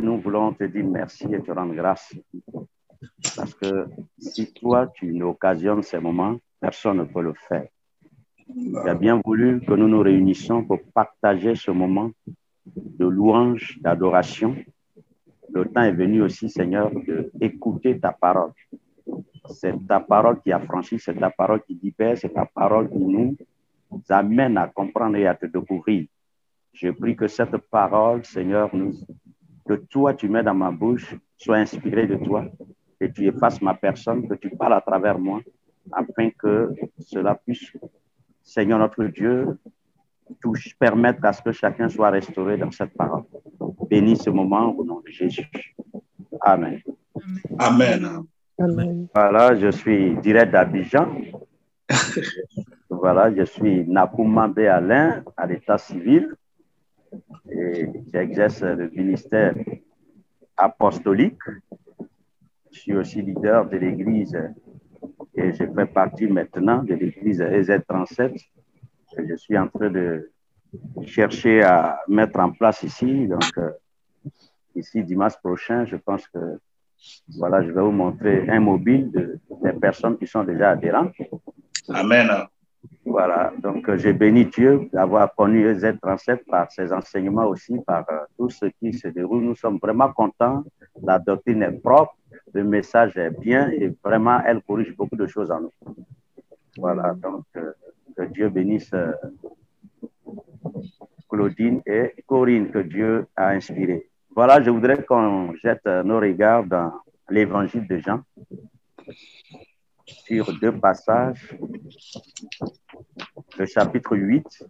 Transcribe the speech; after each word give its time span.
Nous 0.00 0.18
voulons 0.18 0.52
te 0.52 0.64
dire 0.64 0.84
merci 0.84 1.26
et 1.34 1.40
te 1.40 1.50
rendre 1.50 1.74
grâce. 1.74 2.14
Parce 3.36 3.54
que 3.54 3.86
si 4.18 4.52
toi, 4.52 4.86
tu 4.94 5.20
occasionnes 5.22 5.82
ces 5.82 5.98
moments, 5.98 6.36
personne 6.60 6.98
ne 6.98 7.04
peut 7.04 7.22
le 7.22 7.34
faire. 7.48 7.66
Tu 8.46 8.88
as 8.88 8.94
bien 8.94 9.20
voulu 9.24 9.60
que 9.60 9.74
nous 9.74 9.88
nous 9.88 10.00
réunissions 10.00 10.64
pour 10.64 10.78
partager 10.94 11.56
ce 11.56 11.72
moment 11.72 12.12
de 12.64 13.06
louange, 13.06 13.78
d'adoration. 13.80 14.54
Le 15.52 15.64
temps 15.64 15.82
est 15.82 15.92
venu 15.92 16.22
aussi, 16.22 16.48
Seigneur, 16.48 16.92
d'écouter 17.34 17.98
ta 17.98 18.12
parole. 18.12 18.52
C'est 19.50 19.74
ta 19.88 19.98
parole 19.98 20.40
qui 20.40 20.52
a 20.52 20.60
franchi, 20.60 21.00
c'est 21.00 21.14
ta 21.14 21.30
parole 21.30 21.62
qui 21.62 21.74
libère, 21.82 22.16
c'est 22.16 22.32
ta 22.32 22.46
parole 22.46 22.88
qui 22.90 23.04
nous 23.04 23.36
amène 24.08 24.56
à 24.56 24.68
comprendre 24.68 25.16
et 25.16 25.26
à 25.26 25.34
te 25.34 25.46
découvrir. 25.46 26.06
Je 26.72 26.90
prie 26.90 27.16
que 27.16 27.26
cette 27.26 27.56
parole, 27.56 28.24
Seigneur, 28.24 28.74
nous, 28.74 28.94
que 29.66 29.74
toi, 29.74 30.14
tu 30.14 30.28
mets 30.28 30.42
dans 30.42 30.54
ma 30.54 30.70
bouche, 30.70 31.14
soit 31.36 31.56
inspirée 31.56 32.06
de 32.06 32.16
toi, 32.16 32.44
que 33.00 33.06
tu 33.06 33.26
effaces 33.26 33.60
ma 33.60 33.74
personne, 33.74 34.28
que 34.28 34.34
tu 34.34 34.50
parles 34.50 34.74
à 34.74 34.80
travers 34.80 35.18
moi, 35.18 35.40
afin 35.92 36.30
que 36.30 36.70
cela 36.98 37.34
puisse, 37.34 37.72
Seigneur 38.42 38.78
notre 38.78 39.04
Dieu, 39.04 39.58
touche, 40.40 40.74
permettre 40.78 41.24
à 41.24 41.32
ce 41.32 41.42
que 41.42 41.52
chacun 41.52 41.88
soit 41.88 42.10
restauré 42.10 42.56
dans 42.56 42.70
cette 42.70 42.94
parole. 42.94 43.24
Bénis 43.88 44.16
ce 44.16 44.30
moment 44.30 44.74
au 44.76 44.84
nom 44.84 45.00
de 45.00 45.10
Jésus. 45.10 45.48
Amen. 46.40 46.80
Amen. 47.58 48.24
Amen. 48.58 49.08
Voilà, 49.14 49.56
je 49.56 49.70
suis 49.70 50.16
direct 50.18 50.52
d'Abidjan. 50.52 51.08
voilà, 52.90 53.34
je 53.34 53.44
suis 53.44 53.84
Nakoumambe 53.86 54.58
Alain 54.58 55.22
à 55.36 55.46
l'état 55.46 55.78
civil 55.78 56.34
et 57.56 57.88
j'exerce 58.12 58.62
le 58.62 58.90
ministère 58.90 59.54
apostolique. 60.56 61.42
Je 62.72 62.78
suis 62.80 62.96
aussi 62.96 63.22
leader 63.22 63.68
de 63.68 63.76
l'église 63.76 64.36
et 65.34 65.52
je 65.52 65.64
fais 65.64 65.86
partie 65.86 66.26
maintenant 66.26 66.82
de 66.82 66.94
l'église 66.94 67.40
EZ37. 67.40 68.34
Et 69.18 69.28
Je 69.28 69.36
suis 69.36 69.56
en 69.56 69.68
train 69.68 69.90
de 69.90 70.30
chercher 71.06 71.62
à 71.62 72.00
mettre 72.08 72.38
en 72.40 72.50
place 72.52 72.82
ici. 72.82 73.28
Donc, 73.28 73.58
euh, 73.58 73.70
ici, 74.74 75.02
dimanche 75.04 75.36
prochain, 75.36 75.84
je 75.84 75.96
pense 75.96 76.26
que 76.28 76.58
voilà, 77.36 77.62
je 77.62 77.70
vais 77.70 77.80
vous 77.80 77.92
montrer 77.92 78.48
un 78.48 78.60
mobile 78.60 79.10
de, 79.10 79.38
des 79.62 79.72
personnes 79.72 80.16
qui 80.16 80.26
sont 80.26 80.44
déjà 80.44 80.70
adhérentes. 80.70 81.14
Amen. 81.88 82.28
Voilà, 83.16 83.52
donc 83.62 83.88
euh, 83.88 83.96
j'ai 83.96 84.12
béni 84.12 84.44
Dieu 84.44 84.88
d'avoir 84.92 85.32
connu 85.36 85.72
Z37 85.72 86.46
par 86.50 86.72
ses 86.72 86.92
enseignements 86.92 87.46
aussi, 87.46 87.78
par 87.86 88.04
euh, 88.10 88.24
tout 88.36 88.50
ce 88.50 88.66
qui 88.66 88.92
se 88.92 89.06
déroule. 89.06 89.44
Nous 89.44 89.54
sommes 89.54 89.78
vraiment 89.80 90.12
contents. 90.12 90.64
La 91.00 91.20
doctrine 91.20 91.62
est 91.62 91.80
propre, 91.80 92.16
le 92.52 92.64
message 92.64 93.16
est 93.16 93.30
bien 93.30 93.70
et 93.70 93.94
vraiment, 94.02 94.40
elle 94.44 94.60
corrige 94.62 94.96
beaucoup 94.96 95.14
de 95.14 95.28
choses 95.28 95.52
en 95.52 95.60
nous. 95.60 95.72
Voilà, 96.76 97.14
donc 97.14 97.44
euh, 97.56 97.70
que 98.16 98.24
Dieu 98.24 98.48
bénisse 98.48 98.90
Claudine 101.30 101.82
et 101.86 102.16
Corinne 102.26 102.72
que 102.72 102.80
Dieu 102.80 103.26
a 103.36 103.50
inspiré. 103.50 104.08
Voilà, 104.34 104.60
je 104.60 104.70
voudrais 104.70 105.04
qu'on 105.04 105.54
jette 105.62 105.86
nos 105.86 106.18
regards 106.18 106.64
dans 106.64 106.92
l'évangile 107.30 107.86
de 107.86 107.98
Jean 107.98 108.22
sur 110.04 110.52
deux 110.58 110.72
passages 110.72 111.56
le 113.58 113.66
chapitre 113.66 114.16
8, 114.16 114.64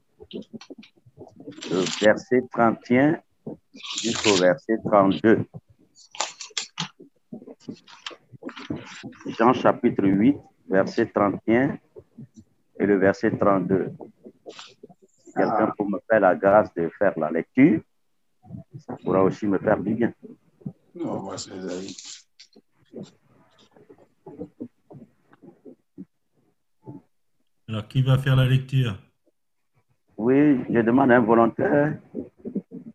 le 1.71 2.05
verset 2.05 2.43
31 2.53 3.21
jusqu'au 4.03 4.37
verset 4.37 4.79
32. 4.85 5.45
Jean 9.39 9.53
chapitre 9.53 10.05
8, 10.05 10.37
verset 10.69 11.07
31 11.07 11.79
et 12.79 12.87
le 12.87 12.97
verset 12.99 13.31
32. 13.37 13.93
Si 14.49 15.33
quelqu'un 15.33 15.73
peut 15.77 15.85
me 15.85 15.99
faire 16.09 16.21
la 16.21 16.35
grâce 16.35 16.73
de 16.75 16.91
faire 16.99 17.19
la 17.19 17.31
lecture, 17.31 17.81
ça 18.79 18.97
pourra 19.03 19.23
aussi 19.23 19.47
me 19.47 19.59
faire 19.59 19.79
du 19.79 19.95
bien. 19.95 20.13
Non, 20.95 21.21
moi, 21.23 21.37
c'est. 21.39 21.53
Alors, 27.69 27.89
qui 27.89 28.03
va 28.03 28.19
faire 28.19 28.37
la 28.37 28.47
lecture? 28.47 28.99
Oui, 30.17 30.61
je 30.69 30.81
demande 30.81 31.11
à 31.11 31.17
un 31.17 31.21
volontaire 31.21 31.99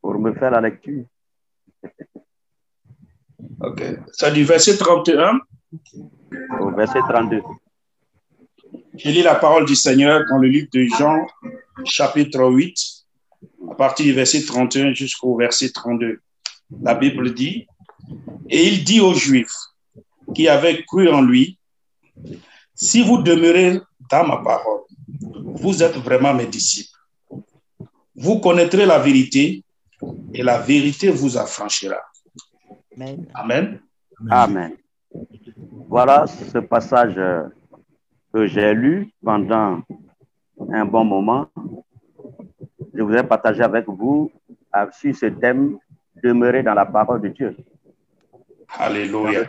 pour 0.01 0.19
me 0.19 0.33
faire 0.33 0.51
la 0.51 0.61
lecture. 0.61 1.05
OK. 3.61 3.83
C'est 4.11 4.31
du 4.31 4.43
verset 4.43 4.77
31. 4.77 5.39
Au 6.59 6.71
verset 6.71 6.99
32. 6.99 7.41
Je 8.95 9.09
lis 9.09 9.23
la 9.23 9.35
parole 9.35 9.65
du 9.65 9.75
Seigneur 9.75 10.23
dans 10.29 10.37
le 10.37 10.47
livre 10.47 10.67
de 10.71 10.85
Jean, 10.97 11.25
chapitre 11.85 12.45
8, 12.45 12.75
à 13.71 13.75
partir 13.75 14.05
du 14.05 14.13
verset 14.13 14.45
31 14.45 14.93
jusqu'au 14.93 15.35
verset 15.35 15.69
32. 15.69 16.21
La 16.81 16.93
Bible 16.93 17.33
dit, 17.33 17.67
Et 18.49 18.67
il 18.67 18.83
dit 18.83 19.01
aux 19.01 19.13
Juifs 19.15 19.55
qui 20.35 20.47
avaient 20.47 20.83
cru 20.83 21.09
en 21.09 21.21
lui, 21.21 21.57
Si 22.75 23.01
vous 23.01 23.21
demeurez 23.21 23.79
dans 24.09 24.25
ma 24.27 24.37
parole, 24.37 24.81
vous 25.61 25.83
êtes 25.83 25.97
vraiment 25.97 26.33
mes 26.33 26.47
disciples. 26.47 26.97
Vous 28.15 28.39
connaîtrez 28.39 28.85
la 28.85 28.99
vérité 28.99 29.63
et 30.33 30.43
la 30.43 30.59
vérité 30.59 31.09
vous 31.09 31.37
affranchira. 31.37 31.97
Amen. 32.95 33.25
Amen. 33.33 33.79
Amen. 34.29 34.73
Voilà 35.87 36.27
ce 36.27 36.57
passage 36.59 37.13
euh, 37.17 37.43
que 38.33 38.45
j'ai 38.47 38.73
lu 38.73 39.11
pendant 39.23 39.81
un 40.71 40.85
bon 40.85 41.05
moment. 41.05 41.47
Je 42.93 43.01
voudrais 43.01 43.25
partager 43.25 43.61
avec 43.61 43.87
vous 43.87 44.31
euh, 44.75 44.85
sur 44.91 45.15
ce 45.15 45.27
thème, 45.27 45.77
demeurer 46.21 46.61
dans 46.63 46.73
la 46.73 46.85
parole 46.85 47.21
de 47.21 47.29
Dieu. 47.29 47.55
Alléluia. 48.77 49.47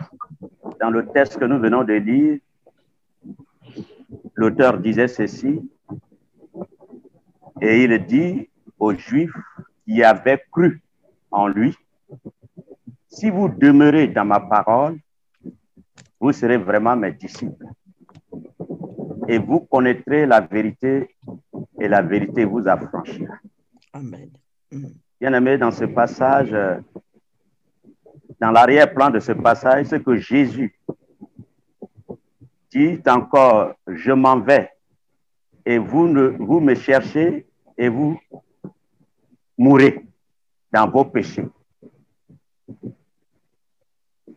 Dans 0.79 0.89
le 0.89 1.05
texte 1.07 1.37
que 1.37 1.45
nous 1.45 1.59
venons 1.59 1.83
de 1.83 1.93
lire, 1.93 2.39
l'auteur 4.41 4.79
disait 4.79 5.07
ceci, 5.07 5.61
et 7.61 7.83
il 7.83 8.05
dit 8.05 8.49
aux 8.79 8.93
Juifs 8.93 9.37
qui 9.85 10.03
avaient 10.03 10.43
cru 10.51 10.81
en 11.29 11.47
lui, 11.47 11.75
si 13.07 13.29
vous 13.29 13.49
demeurez 13.49 14.07
dans 14.07 14.25
ma 14.25 14.39
parole, 14.39 14.97
vous 16.19 16.31
serez 16.31 16.57
vraiment 16.57 16.95
mes 16.95 17.11
disciples. 17.11 17.67
Et 19.27 19.37
vous 19.37 19.59
connaîtrez 19.59 20.25
la 20.25 20.41
vérité 20.41 21.15
et 21.79 21.87
la 21.87 22.01
vérité 22.01 22.43
vous 22.43 22.67
affranchira. 22.67 23.35
Amen. 23.93 24.29
Bien 25.19 25.33
aimé, 25.33 25.57
dans 25.59 25.71
ce 25.71 25.85
passage, 25.85 26.51
euh, 26.51 26.79
dans 28.39 28.51
l'arrière-plan 28.51 29.11
de 29.11 29.19
ce 29.19 29.33
passage, 29.33 29.85
c'est 29.85 30.03
que 30.03 30.15
Jésus 30.15 30.73
dit 32.71 32.99
encore, 33.07 33.73
je 33.87 34.11
m'en 34.11 34.39
vais 34.39 34.69
et 35.65 35.77
vous, 35.77 36.07
ne, 36.07 36.29
vous 36.39 36.59
me 36.59 36.73
cherchez 36.75 37.45
et 37.77 37.89
vous 37.89 38.19
mourrez 39.57 40.05
dans 40.71 40.89
vos 40.89 41.05
péchés. 41.05 41.45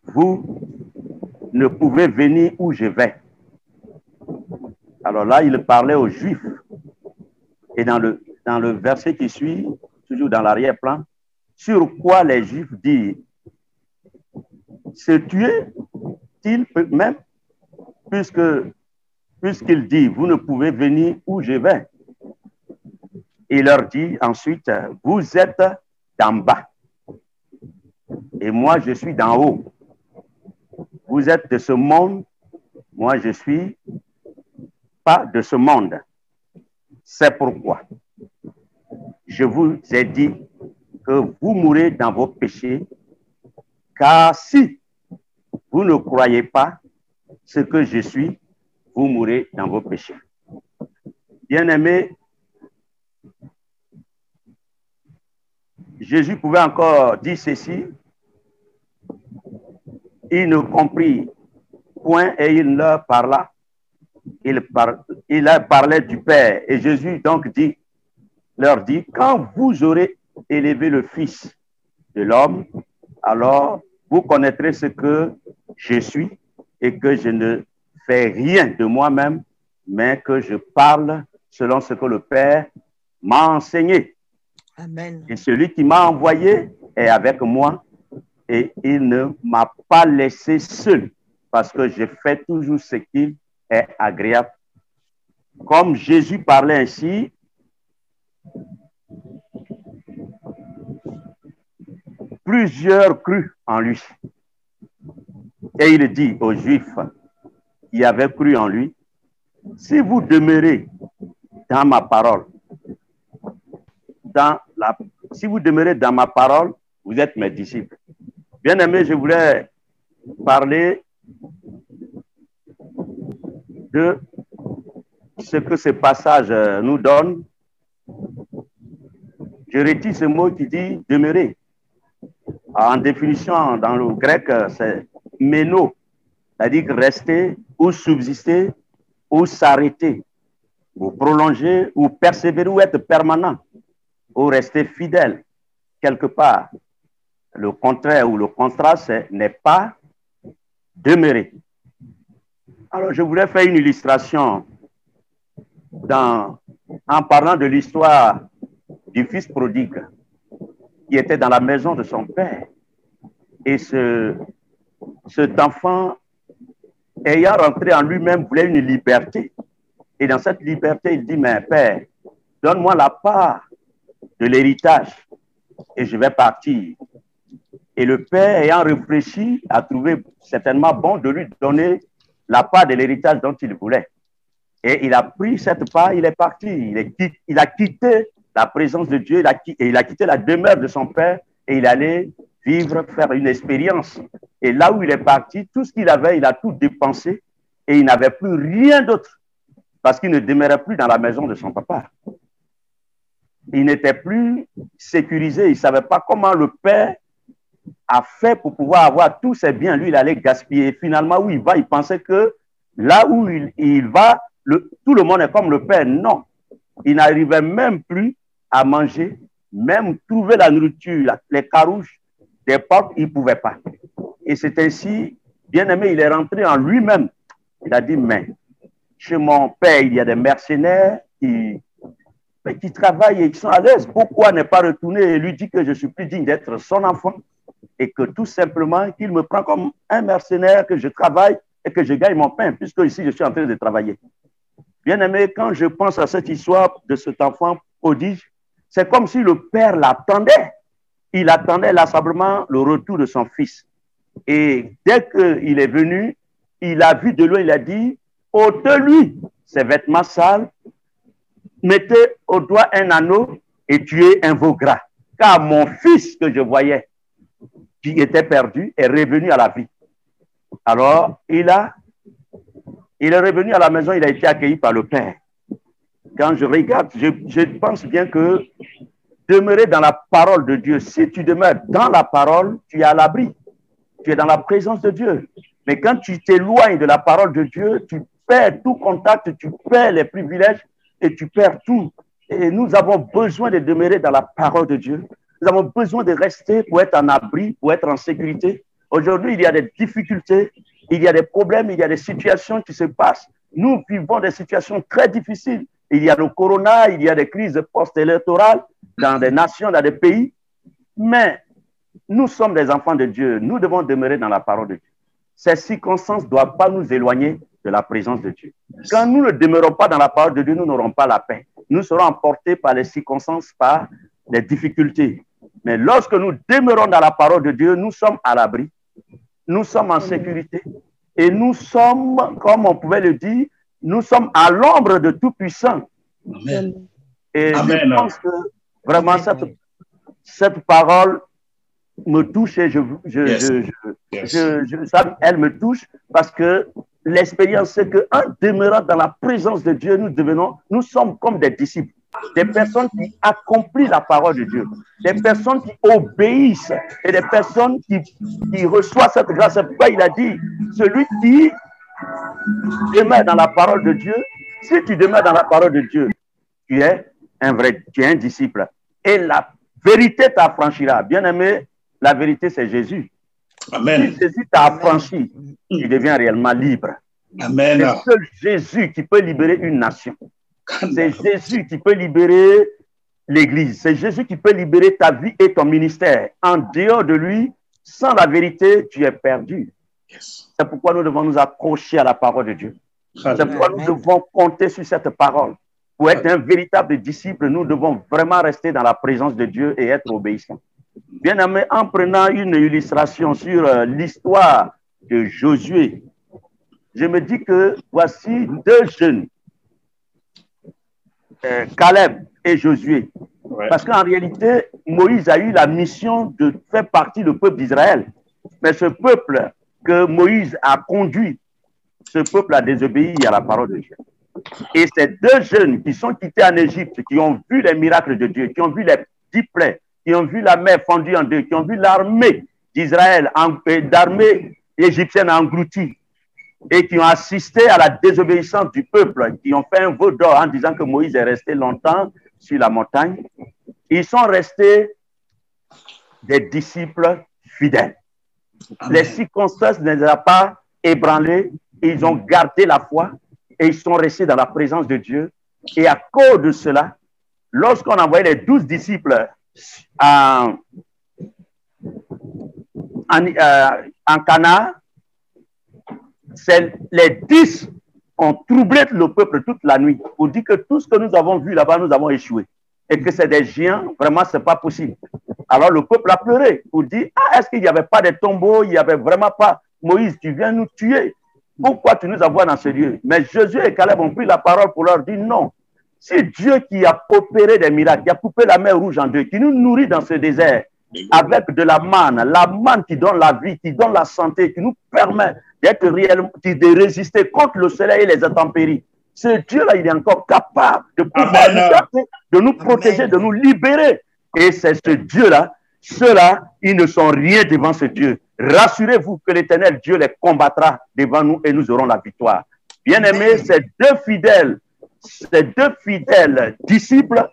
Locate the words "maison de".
161.60-162.02, 201.18-201.54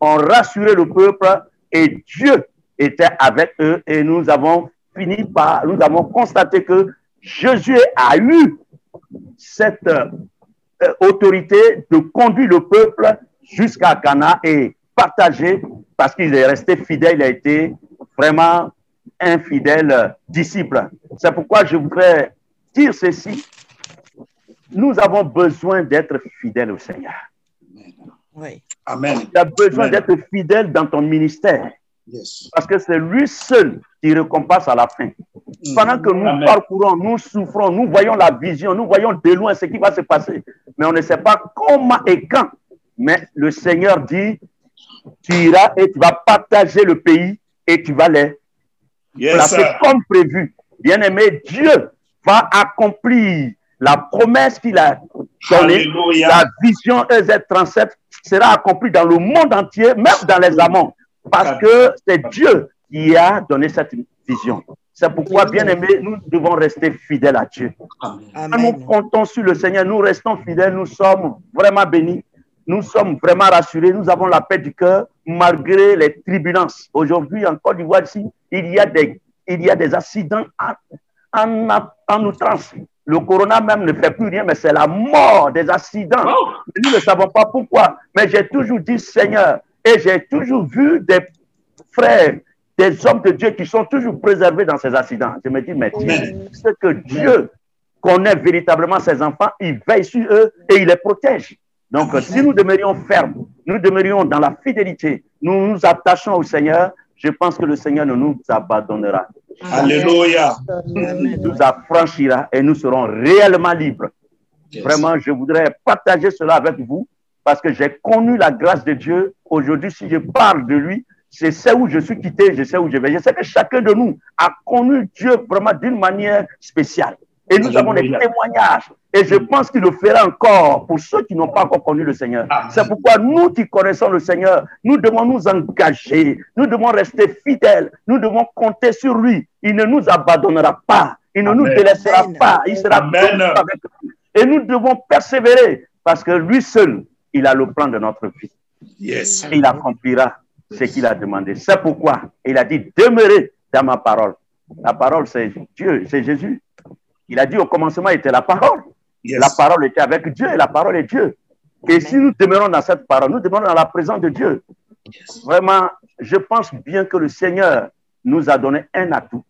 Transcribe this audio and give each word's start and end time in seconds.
ont 0.00 0.16
rassuré 0.16 0.74
le 0.74 0.86
peuple 0.88 1.42
et 1.72 2.02
Dieu 2.06 2.44
était 2.78 3.10
avec 3.18 3.54
eux 3.60 3.82
et 3.86 4.02
nous 4.02 4.28
avons 4.30 4.70
fini 4.96 5.24
par, 5.24 5.66
nous 5.66 5.80
avons 5.82 6.04
constaté 6.04 6.64
que 6.64 6.88
Jésus 7.20 7.78
a 7.96 8.16
eu 8.16 8.58
cette 9.36 9.86
euh, 9.88 10.92
autorité 11.00 11.86
de 11.90 11.98
conduire 11.98 12.48
le 12.48 12.60
peuple 12.60 13.18
jusqu'à 13.42 13.96
Cana 13.96 14.40
et 14.44 14.76
partager 14.94 15.62
parce 15.96 16.14
qu'il 16.14 16.34
est 16.34 16.46
resté 16.46 16.76
fidèle, 16.76 17.16
il 17.16 17.22
a 17.22 17.28
été 17.28 17.74
vraiment 18.16 18.70
un 19.20 19.38
fidèle 19.38 20.14
disciple. 20.28 20.88
C'est 21.18 21.32
pourquoi 21.32 21.64
je 21.64 21.76
voudrais 21.76 22.34
dire 22.74 22.92
ceci. 22.94 23.46
Nous 24.70 24.98
avons 24.98 25.24
besoin 25.24 25.82
d'être 25.82 26.20
fidèles 26.40 26.72
au 26.72 26.78
Seigneur. 26.78 27.14
Oui. 28.34 28.62
Amen. 28.84 29.20
Tu 29.32 29.38
as 29.40 29.44
besoin 29.44 29.88
d'être 29.88 30.14
fidèle 30.32 30.72
dans 30.72 30.86
ton 30.86 31.00
ministère 31.02 31.70
Yes. 32.08 32.48
parce 32.54 32.68
que 32.68 32.78
c'est 32.78 32.98
lui 33.00 33.26
seul 33.26 33.80
qui 34.00 34.14
récompense 34.14 34.68
à 34.68 34.76
la 34.76 34.86
fin. 34.86 35.10
Pendant 35.74 35.98
que 35.98 36.12
nous 36.12 36.24
Amen. 36.28 36.44
parcourons, 36.44 36.94
nous 36.96 37.18
souffrons, 37.18 37.72
nous 37.72 37.88
voyons 37.90 38.14
la 38.14 38.30
vision, 38.30 38.76
nous 38.76 38.86
voyons 38.86 39.12
de 39.12 39.32
loin 39.32 39.54
ce 39.54 39.66
qui 39.66 39.76
va 39.76 39.92
se 39.92 40.02
passer, 40.02 40.44
mais 40.78 40.86
on 40.86 40.92
ne 40.92 41.00
sait 41.00 41.16
pas 41.16 41.42
comment 41.52 41.98
et 42.06 42.24
quand. 42.28 42.48
Mais 42.96 43.26
le 43.34 43.50
Seigneur 43.50 43.98
dit, 44.02 44.38
tu 45.22 45.32
iras 45.34 45.72
et 45.76 45.90
tu 45.92 45.98
vas 45.98 46.12
partager 46.26 46.84
le 46.84 47.00
pays 47.00 47.38
et 47.66 47.82
tu 47.82 47.92
vas 47.92 48.08
les 48.08 48.36
Yes, 49.18 49.34
placer 49.34 49.56
sir. 49.62 49.78
comme 49.82 50.04
prévu. 50.08 50.54
Bien-aimé, 50.80 51.40
Dieu 51.48 51.90
va 52.26 52.48
accomplir 52.52 53.52
la 53.80 53.96
promesse 53.96 54.58
qu'il 54.58 54.76
a 54.76 55.00
donnée. 55.50 55.86
La 56.20 56.44
vision 56.62 57.02
E 57.10 57.22
EZ37 57.22 57.90
sera 58.22 58.52
accomplie 58.52 58.90
dans 58.90 59.04
le 59.04 59.16
monde 59.16 59.54
entier, 59.54 59.94
même 59.94 60.14
dans 60.28 60.38
les 60.38 60.58
amants, 60.60 60.94
parce 61.30 61.58
que 61.60 61.92
c'est 62.06 62.28
Dieu 62.30 62.68
qui 62.90 63.16
a 63.16 63.40
donné 63.48 63.68
cette 63.70 63.94
vision. 64.28 64.62
C'est 64.92 65.10
pourquoi, 65.14 65.44
bien 65.46 65.66
aimé, 65.66 65.98
nous 66.02 66.16
devons 66.26 66.54
rester 66.54 66.90
fidèles 66.90 67.36
à 67.36 67.44
Dieu. 67.46 67.72
Amen. 68.00 68.50
Quand 68.50 68.58
nous 68.58 68.72
comptons 68.84 69.24
sur 69.24 69.42
le 69.42 69.54
Seigneur, 69.54 69.84
nous 69.84 69.98
restons 69.98 70.36
fidèles, 70.38 70.74
nous 70.74 70.86
sommes 70.86 71.36
vraiment 71.54 71.84
bénis, 71.84 72.24
nous 72.66 72.82
sommes 72.82 73.16
vraiment 73.22 73.44
rassurés, 73.44 73.92
nous 73.92 74.08
avons 74.10 74.26
la 74.26 74.40
paix 74.40 74.58
du 74.58 74.74
cœur 74.74 75.06
malgré 75.24 75.96
les 75.96 76.20
turbulences. 76.22 76.88
Aujourd'hui, 76.92 77.46
en 77.46 77.56
Côte 77.56 77.76
d'Ivoire, 77.76 78.02
ici, 78.02 78.26
il 78.50 78.66
y 78.72 78.78
a 78.78 78.86
des, 78.86 79.20
il 79.46 79.62
y 79.62 79.70
a 79.70 79.76
des 79.76 79.94
accidents 79.94 80.44
en, 81.32 81.68
en, 81.68 81.80
en 82.08 82.24
outrance. 82.24 82.74
Le 83.04 83.20
corona 83.20 83.60
même 83.60 83.84
ne 83.84 83.92
fait 83.92 84.10
plus 84.10 84.28
rien, 84.28 84.42
mais 84.42 84.56
c'est 84.56 84.72
la 84.72 84.86
mort 84.86 85.52
des 85.52 85.70
accidents. 85.70 86.24
Oh. 86.26 86.48
Nous 86.84 86.90
ne 86.90 86.98
savons 86.98 87.28
pas 87.28 87.46
pourquoi, 87.46 87.98
mais 88.16 88.28
j'ai 88.28 88.48
toujours 88.48 88.80
dit 88.80 88.98
Seigneur, 88.98 89.60
et 89.84 90.00
j'ai 90.00 90.26
toujours 90.26 90.66
vu 90.66 91.00
des 91.00 91.20
frères, 91.92 92.34
des 92.76 93.06
hommes 93.06 93.22
de 93.22 93.30
Dieu 93.30 93.50
qui 93.50 93.64
sont 93.64 93.84
toujours 93.84 94.20
préservés 94.20 94.64
dans 94.64 94.76
ces 94.76 94.92
accidents. 94.92 95.34
Je 95.44 95.48
me 95.50 95.62
dis, 95.62 95.72
mais 95.72 95.92
Dieu, 95.96 96.48
c'est 96.52 96.76
que 96.80 96.92
Dieu 96.92 97.50
connaît 98.00 98.34
véritablement 98.34 98.98
ses 98.98 99.22
enfants, 99.22 99.50
il 99.60 99.80
veille 99.86 100.04
sur 100.04 100.26
eux 100.30 100.52
et 100.68 100.76
il 100.76 100.88
les 100.88 100.96
protège. 100.96 101.56
Donc, 101.90 102.10
si 102.20 102.42
nous 102.42 102.52
demeurions 102.52 102.94
fermes, 103.06 103.46
nous 103.64 103.78
demeurions 103.78 104.24
dans 104.24 104.40
la 104.40 104.56
fidélité, 104.62 105.24
nous 105.40 105.68
nous 105.68 105.78
attachons 105.84 106.34
au 106.34 106.42
Seigneur, 106.42 106.92
je 107.14 107.28
pense 107.28 107.56
que 107.56 107.64
le 107.64 107.76
Seigneur 107.76 108.06
ne 108.06 108.14
nous 108.14 108.40
abandonnera. 108.48 109.26
Alléluia. 109.72 110.56
Il 110.86 111.40
nous 111.42 111.54
affranchira 111.60 112.48
et 112.52 112.62
nous 112.62 112.74
serons 112.74 113.04
réellement 113.04 113.72
libres. 113.72 114.08
Yes. 114.70 114.84
Vraiment, 114.84 115.18
je 115.18 115.30
voudrais 115.30 115.76
partager 115.84 116.30
cela 116.30 116.56
avec 116.56 116.78
vous 116.80 117.08
parce 117.42 117.60
que 117.60 117.72
j'ai 117.72 117.98
connu 118.02 118.36
la 118.36 118.50
grâce 118.50 118.84
de 118.84 118.92
Dieu. 118.92 119.34
Aujourd'hui, 119.48 119.90
si 119.90 120.08
je 120.08 120.16
parle 120.16 120.66
de 120.66 120.74
lui, 120.74 121.06
je 121.32 121.50
sais 121.50 121.72
où 121.72 121.88
je 121.88 122.00
suis 122.00 122.18
quitté, 122.20 122.54
je 122.54 122.64
sais 122.64 122.76
où 122.76 122.90
je 122.90 122.98
vais. 122.98 123.12
Je 123.12 123.18
sais 123.18 123.32
que 123.32 123.44
chacun 123.44 123.80
de 123.80 123.92
nous 123.94 124.18
a 124.36 124.50
connu 124.64 125.08
Dieu 125.14 125.36
vraiment 125.48 125.72
d'une 125.72 125.98
manière 125.98 126.46
spéciale. 126.60 127.16
Et 127.48 127.58
nous 127.58 127.76
avons 127.76 127.94
des 127.94 128.02
témoignages. 128.02 128.90
Et 129.12 129.24
je 129.24 129.36
pense 129.36 129.70
qu'il 129.70 129.80
le 129.80 129.92
fera 129.92 130.26
encore 130.26 130.86
pour 130.86 130.98
ceux 130.98 131.22
qui 131.22 131.34
n'ont 131.34 131.48
pas 131.48 131.64
encore 131.64 131.82
connu 131.84 132.02
le 132.02 132.12
Seigneur. 132.12 132.46
C'est 132.70 132.86
pourquoi 132.86 133.18
nous 133.18 133.50
qui 133.50 133.68
connaissons 133.68 134.10
le 134.10 134.18
Seigneur, 134.18 134.66
nous 134.82 134.96
devons 134.96 135.24
nous 135.24 135.46
engager, 135.46 136.38
nous 136.56 136.66
devons 136.66 136.88
rester 136.88 137.28
fidèles, 137.46 137.92
nous 138.06 138.18
devons 138.18 138.46
compter 138.54 138.92
sur 138.92 139.16
lui. 139.16 139.48
Il 139.62 139.76
ne 139.76 139.84
nous 139.84 140.08
abandonnera 140.08 140.80
pas, 140.86 141.16
il 141.34 141.44
ne 141.44 141.52
nous 141.52 141.68
délaissera 141.68 142.24
pas, 142.38 142.62
il 142.66 142.76
sera 142.76 142.96
avec 142.96 143.34
nous. 143.34 144.10
Et 144.34 144.44
nous 144.44 144.64
devons 144.64 144.96
persévérer 145.08 145.86
parce 146.02 146.22
que 146.22 146.32
lui 146.32 146.60
seul, 146.60 147.04
il 147.32 147.46
a 147.46 147.54
le 147.54 147.72
plan 147.72 147.86
de 147.86 147.98
notre 147.98 148.26
vie. 148.40 148.50
Yes. 148.98 149.44
Et 149.50 149.56
il 149.56 149.64
accomplira 149.64 150.36
ce 150.70 150.84
qu'il 150.84 151.06
a 151.06 151.14
demandé. 151.14 151.54
C'est 151.54 151.80
pourquoi 151.80 152.22
il 152.44 152.58
a 152.58 152.64
dit 152.64 152.92
demeurez 152.96 153.52
dans 153.72 153.84
ma 153.84 153.96
parole. 153.96 154.34
La 154.82 154.94
parole, 154.94 155.26
c'est 155.26 155.52
Dieu, 155.76 156.04
c'est 156.08 156.24
Jésus. 156.24 156.60
Il 157.28 157.38
a 157.38 157.46
dit 157.46 157.56
au 157.56 157.66
commencement, 157.66 158.10
il 158.10 158.16
était 158.16 158.30
la 158.30 158.42
parole. 158.42 158.82
La 159.24 159.48
parole 159.56 159.86
était 159.86 160.00
avec 160.00 160.28
Dieu 160.32 160.46
et 160.52 160.56
la 160.56 160.68
parole 160.68 160.96
est 160.96 161.02
Dieu. 161.04 161.36
Et 161.88 162.00
si 162.00 162.16
nous 162.16 162.32
demeurons 162.38 162.68
dans 162.68 162.82
cette 162.82 163.06
parole, 163.06 163.30
nous 163.30 163.40
demeurons 163.40 163.64
dans 163.64 163.74
la 163.74 163.86
présence 163.86 164.20
de 164.20 164.28
Dieu. 164.28 164.62
Vraiment, 165.44 165.88
je 166.18 166.36
pense 166.36 166.72
bien 166.74 167.04
que 167.04 167.16
le 167.16 167.28
Seigneur 167.28 167.88
nous 168.24 168.48
a 168.50 168.58
donné 168.58 168.84
un 168.94 169.12
atout. 169.12 169.44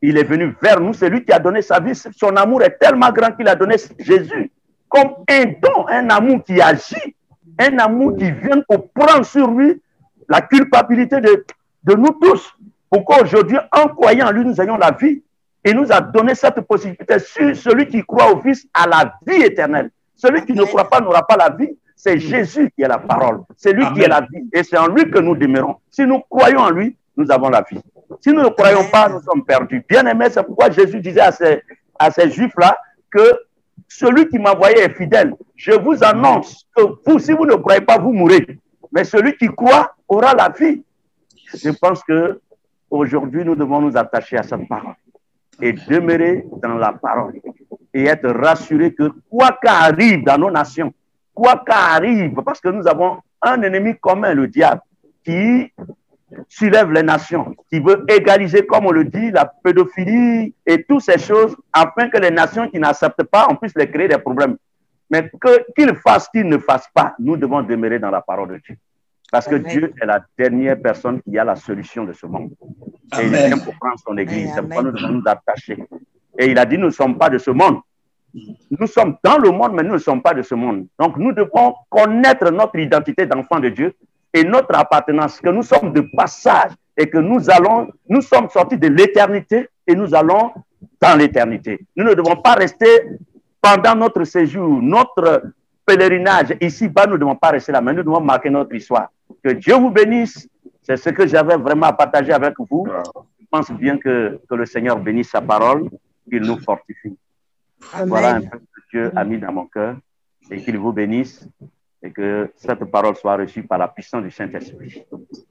Il 0.00 0.18
est 0.18 0.24
venu 0.24 0.56
vers 0.60 0.80
nous, 0.80 0.92
c'est 0.92 1.08
lui 1.08 1.24
qui 1.24 1.32
a 1.32 1.38
donné 1.38 1.62
sa 1.62 1.78
vie. 1.78 1.94
Son 1.94 2.34
amour 2.36 2.62
est 2.62 2.76
tellement 2.78 3.10
grand 3.12 3.32
qu'il 3.32 3.46
a 3.46 3.54
donné 3.54 3.76
Jésus 3.98 4.50
comme 4.88 5.24
un 5.28 5.44
don, 5.44 5.86
un 5.88 6.10
amour 6.10 6.44
qui 6.44 6.60
agit, 6.60 7.16
un 7.58 7.78
amour 7.78 8.16
qui 8.16 8.30
vient 8.30 8.60
pour 8.68 8.90
prendre 8.90 9.24
sur 9.24 9.50
lui 9.50 9.80
la 10.28 10.42
culpabilité 10.42 11.20
de, 11.20 11.44
de 11.84 11.94
nous 11.94 12.10
tous. 12.20 12.54
Pourquoi 12.90 13.22
aujourd'hui, 13.22 13.56
en 13.72 13.88
croyant 13.88 14.26
en 14.26 14.32
lui, 14.32 14.44
nous 14.44 14.60
ayons 14.60 14.76
la 14.76 14.90
vie? 14.90 15.22
Il 15.64 15.76
nous 15.76 15.92
a 15.92 16.00
donné 16.00 16.34
cette 16.34 16.60
possibilité. 16.62 17.18
Sur 17.18 17.56
celui 17.56 17.86
qui 17.86 18.02
croit 18.02 18.32
au 18.32 18.40
Fils 18.40 18.66
a 18.74 18.86
la 18.88 19.14
vie 19.26 19.42
éternelle. 19.42 19.90
Celui 20.16 20.44
qui 20.44 20.52
ne 20.52 20.64
croit 20.64 20.88
pas 20.88 21.00
n'aura 21.00 21.26
pas 21.26 21.36
la 21.36 21.50
vie. 21.50 21.70
C'est 21.94 22.18
Jésus 22.18 22.72
qui 22.74 22.82
est 22.82 22.88
la 22.88 22.98
parole. 22.98 23.42
C'est 23.56 23.72
lui 23.72 23.84
qui 23.92 24.00
est 24.00 24.08
la 24.08 24.22
vie. 24.22 24.48
Et 24.52 24.64
c'est 24.64 24.76
en 24.76 24.88
lui 24.88 25.08
que 25.08 25.20
nous 25.20 25.36
demeurons. 25.36 25.76
Si 25.88 26.04
nous 26.04 26.20
croyons 26.28 26.60
en 26.60 26.70
lui, 26.70 26.96
nous 27.16 27.30
avons 27.30 27.48
la 27.48 27.62
vie. 27.62 27.80
Si 28.20 28.30
nous 28.30 28.42
ne 28.42 28.48
croyons 28.48 28.88
pas, 28.90 29.08
nous 29.08 29.20
sommes 29.20 29.44
perdus. 29.44 29.84
Bien 29.88 30.04
aimé, 30.06 30.26
c'est 30.30 30.42
pourquoi 30.42 30.70
Jésus 30.70 31.00
disait 31.00 31.20
à 31.20 31.30
ces, 31.30 31.62
à 31.98 32.10
ces 32.10 32.28
Juifs-là 32.30 32.76
que 33.10 33.38
celui 33.88 34.28
qui 34.28 34.38
m'a 34.38 34.52
envoyé 34.52 34.80
est 34.80 34.94
fidèle. 34.96 35.34
Je 35.54 35.72
vous 35.72 36.02
annonce 36.02 36.66
que 36.74 36.82
vous, 37.06 37.18
si 37.20 37.32
vous 37.32 37.46
ne 37.46 37.54
croyez 37.54 37.82
pas, 37.82 37.98
vous 37.98 38.12
mourrez. 38.12 38.58
Mais 38.90 39.04
celui 39.04 39.36
qui 39.36 39.46
croit 39.46 39.94
aura 40.08 40.34
la 40.34 40.48
vie. 40.48 40.82
Je 41.54 41.70
pense 41.70 42.02
que 42.02 42.40
aujourd'hui, 42.90 43.44
nous 43.44 43.54
devons 43.54 43.80
nous 43.80 43.96
attacher 43.96 44.38
à 44.38 44.42
cette 44.42 44.66
parole 44.66 44.94
et 45.60 45.72
demeurer 45.72 46.44
dans 46.62 46.74
la 46.74 46.92
parole 46.92 47.34
et 47.94 48.04
être 48.04 48.30
rassuré 48.30 48.94
que 48.94 49.10
quoi 49.28 49.58
qu'arrive 49.62 50.24
dans 50.24 50.38
nos 50.38 50.50
nations, 50.50 50.92
quoi 51.34 51.62
qu'arrive, 51.66 52.34
parce 52.44 52.60
que 52.60 52.68
nous 52.68 52.86
avons 52.86 53.18
un 53.42 53.60
ennemi 53.62 53.96
commun, 53.98 54.34
le 54.34 54.48
diable, 54.48 54.80
qui 55.24 55.72
soulève 56.48 56.90
les 56.92 57.02
nations, 57.02 57.54
qui 57.70 57.80
veut 57.80 58.04
égaliser, 58.08 58.64
comme 58.66 58.86
on 58.86 58.92
le 58.92 59.04
dit, 59.04 59.30
la 59.30 59.44
pédophilie 59.44 60.54
et 60.64 60.82
toutes 60.84 61.02
ces 61.02 61.18
choses, 61.18 61.54
afin 61.72 62.08
que 62.08 62.18
les 62.18 62.30
nations 62.30 62.68
qui 62.68 62.78
n'acceptent 62.78 63.24
pas, 63.24 63.46
on 63.50 63.56
puisse 63.56 63.74
les 63.76 63.90
créer 63.90 64.08
des 64.08 64.18
problèmes. 64.18 64.56
Mais 65.10 65.30
qu'ils 65.76 65.94
fassent, 65.96 66.28
qu'ils 66.28 66.48
ne 66.48 66.56
fassent 66.56 66.88
pas, 66.94 67.14
nous 67.18 67.36
devons 67.36 67.62
demeurer 67.62 67.98
dans 67.98 68.10
la 68.10 68.22
parole 68.22 68.48
de 68.48 68.58
Dieu. 68.64 68.76
Parce 69.32 69.48
que 69.48 69.54
Dieu 69.54 69.94
est 69.98 70.04
la 70.04 70.22
dernière 70.36 70.78
personne 70.78 71.22
qui 71.22 71.38
a 71.38 71.44
la 71.44 71.56
solution 71.56 72.04
de 72.04 72.12
ce 72.12 72.26
monde. 72.26 72.50
Et 73.18 73.24
il 73.24 73.30
vient 73.30 73.56
pour 73.56 73.74
prendre 73.80 73.98
son 74.06 74.14
église. 74.18 74.50
C'est 74.54 74.60
pourquoi 74.60 74.82
nous 74.82 74.92
devons 74.92 75.08
nous 75.08 75.22
attacher. 75.24 75.82
Et 76.38 76.50
il 76.50 76.58
a 76.58 76.66
dit, 76.66 76.76
nous 76.76 76.88
ne 76.88 76.90
sommes 76.90 77.16
pas 77.16 77.30
de 77.30 77.38
ce 77.38 77.50
monde. 77.50 77.78
Nous 78.78 78.86
sommes 78.86 79.16
dans 79.24 79.38
le 79.38 79.50
monde, 79.50 79.72
mais 79.72 79.84
nous 79.84 79.94
ne 79.94 79.98
sommes 79.98 80.20
pas 80.20 80.34
de 80.34 80.42
ce 80.42 80.54
monde. 80.54 80.86
Donc, 80.98 81.16
nous 81.16 81.32
devons 81.32 81.74
connaître 81.88 82.50
notre 82.50 82.78
identité 82.78 83.24
d'enfant 83.24 83.58
de 83.58 83.70
Dieu 83.70 83.94
et 84.34 84.44
notre 84.44 84.74
appartenance, 84.74 85.40
que 85.40 85.48
nous 85.48 85.62
sommes 85.62 85.94
de 85.94 86.02
passage 86.14 86.72
et 86.94 87.08
que 87.08 87.18
nous 87.18 87.48
allons, 87.48 87.88
nous 88.10 88.20
sommes 88.20 88.50
sortis 88.50 88.76
de 88.76 88.88
l'éternité 88.88 89.66
et 89.86 89.94
nous 89.94 90.14
allons 90.14 90.52
dans 91.00 91.18
l'éternité. 91.18 91.86
Nous 91.96 92.04
ne 92.04 92.12
devons 92.12 92.36
pas 92.36 92.52
rester 92.52 93.08
pendant 93.62 93.94
notre 93.94 94.24
séjour, 94.24 94.82
notre 94.82 95.42
pèlerinage 95.86 96.54
ici-bas, 96.60 97.06
nous 97.06 97.14
ne 97.14 97.18
devons 97.18 97.36
pas 97.36 97.50
rester 97.50 97.72
là, 97.72 97.80
mais 97.80 97.94
nous 97.94 98.02
devons 98.02 98.20
marquer 98.20 98.50
notre 98.50 98.74
histoire. 98.74 99.08
Que 99.42 99.50
Dieu 99.50 99.74
vous 99.74 99.90
bénisse. 99.90 100.48
C'est 100.82 100.96
ce 100.96 101.10
que 101.10 101.26
j'avais 101.26 101.56
vraiment 101.56 101.86
à 101.86 101.92
partager 101.92 102.32
avec 102.32 102.54
vous. 102.58 102.86
Je 103.40 103.46
pense 103.50 103.70
bien 103.70 103.98
que, 103.98 104.40
que 104.48 104.54
le 104.54 104.66
Seigneur 104.66 104.98
bénisse 104.98 105.30
sa 105.30 105.40
parole, 105.40 105.90
qu'il 106.28 106.42
nous 106.42 106.58
fortifie. 106.58 107.16
Voilà 108.06 108.36
un 108.36 108.40
peu 108.40 108.58
ce 108.58 108.80
que 108.80 108.80
Dieu 108.90 109.12
a 109.14 109.24
mis 109.24 109.38
dans 109.38 109.52
mon 109.52 109.66
cœur 109.66 109.96
et 110.50 110.62
qu'il 110.62 110.78
vous 110.78 110.92
bénisse 110.92 111.48
et 112.02 112.10
que 112.10 112.52
cette 112.56 112.84
parole 112.86 113.16
soit 113.16 113.36
reçue 113.36 113.62
par 113.62 113.78
la 113.78 113.88
puissance 113.88 114.22
du 114.22 114.30
Saint-Esprit. 114.30 115.04